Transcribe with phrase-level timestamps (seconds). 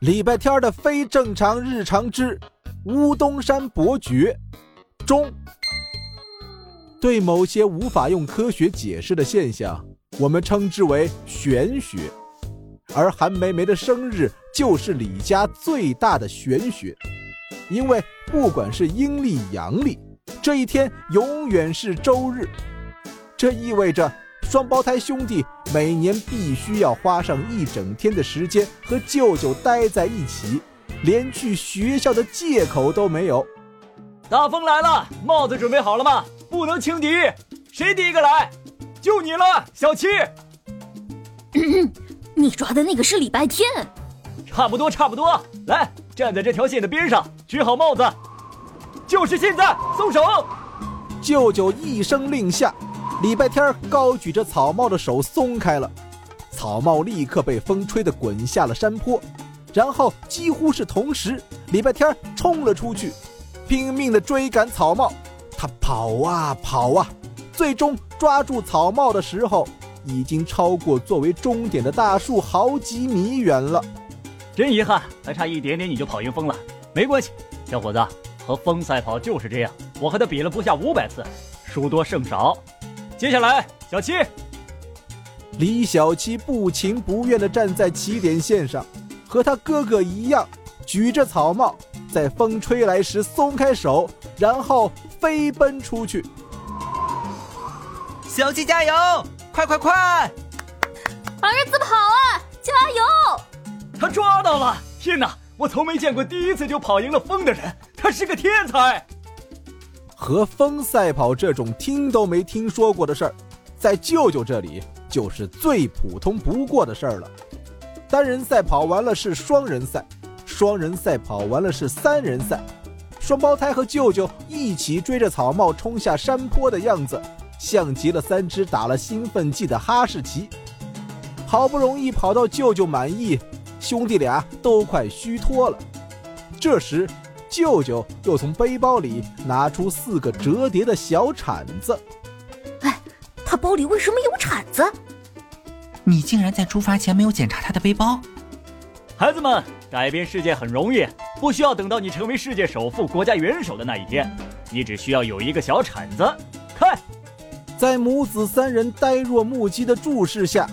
[0.00, 2.38] 礼拜天的非正常日常之
[2.84, 4.36] 乌东山伯爵
[5.06, 5.32] 中。
[7.00, 9.84] 对某些无法用科学解释的现象，
[10.18, 11.98] 我们称之为玄学。
[12.94, 16.94] 而韩梅梅的生日就是李家最大的玄学，
[17.70, 19.98] 因为不管是阴历阳历，
[20.40, 22.48] 这一天永远是周日。
[23.36, 24.12] 这意味着
[24.52, 25.42] 双胞胎兄弟
[25.72, 30.60] 每年必须要花上一整天的时间和舅舅待在一起，
[31.04, 33.46] 连去学校的借口都没有。
[34.28, 36.22] 大风来了，帽子准备好了吗？
[36.50, 37.08] 不能轻敌，
[37.72, 38.50] 谁第一个来？
[39.00, 40.06] 就你了，小七。
[42.36, 43.66] 你抓的那个是礼拜天，
[44.44, 45.40] 差不多差不多。
[45.66, 48.04] 来，站在这条线的边上，举好帽子。
[49.06, 50.20] 就是现在，松手！
[51.22, 52.74] 舅舅一声令下，
[53.22, 55.88] 礼拜天高举着草帽的手松开了，
[56.50, 59.20] 草帽立刻被风吹得滚下了山坡，
[59.72, 63.12] 然后几乎是同时，礼拜天冲了出去，
[63.68, 65.12] 拼命地追赶草帽。
[65.56, 67.08] 他跑啊跑啊，
[67.52, 69.66] 最终抓住草帽的时候。
[70.04, 73.80] 已经超过作为终点的大树好几米远了，
[74.52, 76.56] 真遗憾，还差一点点你就跑赢风了。
[76.92, 77.30] 没关系，
[77.66, 78.04] 小伙子，
[78.44, 81.22] 和风赛跑就是这样，我和他比了不下五百次，
[81.64, 82.58] 输多胜少。
[83.22, 84.14] 接下来，小七，
[85.52, 88.84] 李小七不情不愿地站在起点线上，
[89.28, 90.44] 和他哥哥一样，
[90.84, 91.76] 举着草帽，
[92.12, 96.26] 在风吹来时松开手，然后飞奔出去。
[98.26, 98.92] 小七加油！
[99.52, 99.92] 快快快！
[101.40, 103.40] 儿子跑啊，加油！
[104.00, 104.76] 他抓到了！
[104.98, 109.06] 天哪，我从没见过第一次就跑赢了风的人，他是个天才。
[110.22, 113.34] 和风赛跑这种听都没听说过的事儿，
[113.76, 117.28] 在舅舅这里就是最普通不过的事儿了。
[118.08, 120.06] 单人赛跑完了是双人赛，
[120.46, 122.62] 双人赛跑完了是三人赛，
[123.18, 127.20] 双胞胎和舅舅一起追着草帽冲下山坡的样子。
[127.58, 130.48] 像极了三只打了兴奋剂的哈士奇，
[131.48, 133.40] 好不容易跑到舅舅满意，
[133.80, 135.76] 兄弟俩都快虚脱了。
[136.60, 137.08] 这时，
[137.52, 141.96] 舅舅又从背包里拿出四个折叠的小铲子。
[142.80, 142.98] 哎，
[143.44, 144.82] 他包里为什么有铲子？
[146.02, 148.18] 你竟然在出发前没有检查他的背包？
[149.18, 151.06] 孩子们，改变世界很容易，
[151.38, 154.34] 不需要等到你成为世界首富、国家元首的那一天，
[154.70, 156.24] 你只需要有一个小铲子，
[156.74, 156.98] 看。
[157.76, 160.66] 在母子三人呆若木鸡的注视下，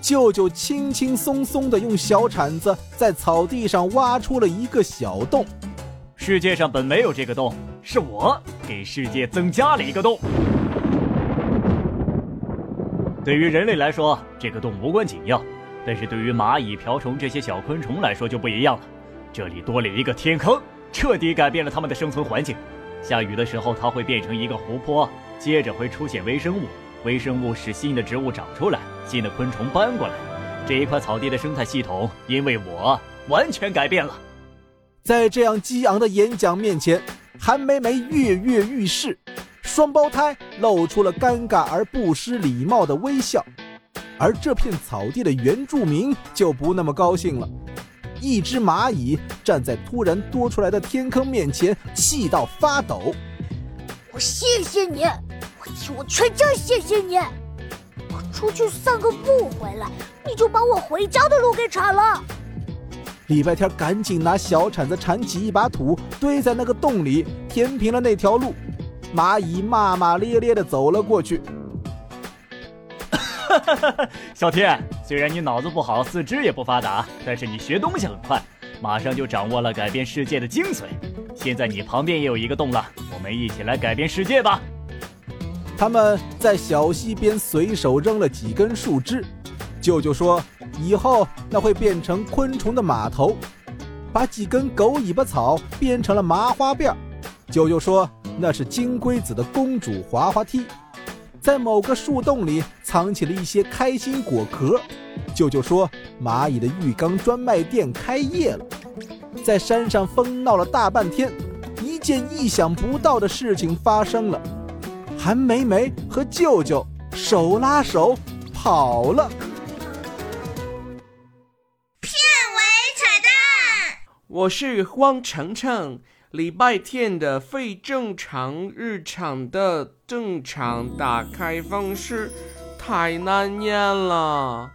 [0.00, 5.46] 舅舅轻轻松松地用小铲子在草地上挖出了一个小洞。
[6.26, 10.18] 世界上本没有这个洞，是我给世界增加了一个洞。
[13.22, 15.38] 对于人类来说，这个洞无关紧要，
[15.84, 18.82] 但是对于蚂蚁、瓢虫这些小昆虫来说就不一样了。
[19.34, 20.58] 这里多了一个天坑，
[20.90, 22.56] 彻底改变了它们的生存环境。
[23.02, 25.06] 下雨的时候，它会变成一个湖泊。
[25.38, 26.62] 接着会出现微生物，
[27.04, 30.14] 微生物使新的植物长出来，新的昆虫搬过来，
[30.66, 32.98] 这一块草地的生态系统因为我
[33.28, 34.18] 完全改变了。
[35.04, 36.98] 在这样激昂的演讲面前，
[37.38, 39.18] 韩梅梅跃跃欲试，
[39.60, 43.44] 双胞胎露出了尴尬而不失礼貌的微笑，
[44.18, 47.46] 而这片草地的原住民就不那么高兴了。
[48.18, 53.14] 一只蚂蚁站在突然多出来的天坑面前，气到发抖。
[54.10, 57.18] 我谢谢你，我替我全家谢谢你。
[58.08, 59.86] 我出去散个步回来，
[60.26, 62.24] 你就把我回家的路给铲了。
[63.28, 68.54] 礼拜天赶紧拿小铲子铲起一把土，堆在那个洞里，填平了那条路。
[69.16, 71.40] 蚂蚁骂骂咧咧的走了过去。
[74.34, 78.42] 小天，虽然你脑子不好，四肢也不发达，但是你学东西很快，
[78.82, 80.82] 马上就掌握了改变世界的精髓。
[81.34, 82.84] 现在你旁边也有一个洞了。
[83.14, 84.60] 我们一起来改变世界吧！
[85.78, 89.24] 他们在小溪边随手扔了几根树枝，
[89.84, 90.42] 舅舅说
[90.80, 93.36] ：“以后那会变成昆虫的码头。”
[94.14, 96.94] 把几根狗尾巴草编成了麻花辫，
[97.50, 98.08] 舅舅说
[98.40, 100.64] ：“那是金龟子的公主滑滑梯。”
[101.38, 104.80] 在某个树洞里藏起了一些开心果壳，
[105.34, 105.86] 舅舅说
[106.24, 108.64] ：“蚂蚁的浴缸专卖店开业了。”
[109.44, 111.30] 在山上疯闹了大半天。
[111.82, 114.40] 一件意想不到的事情发生了，
[115.18, 118.16] 韩梅梅和舅舅手拉手
[118.50, 119.28] 跑了。
[124.34, 126.00] 我是汪程程。
[126.32, 132.32] 礼拜天的非正常日常的正常打开方式
[132.76, 134.72] 太难念了。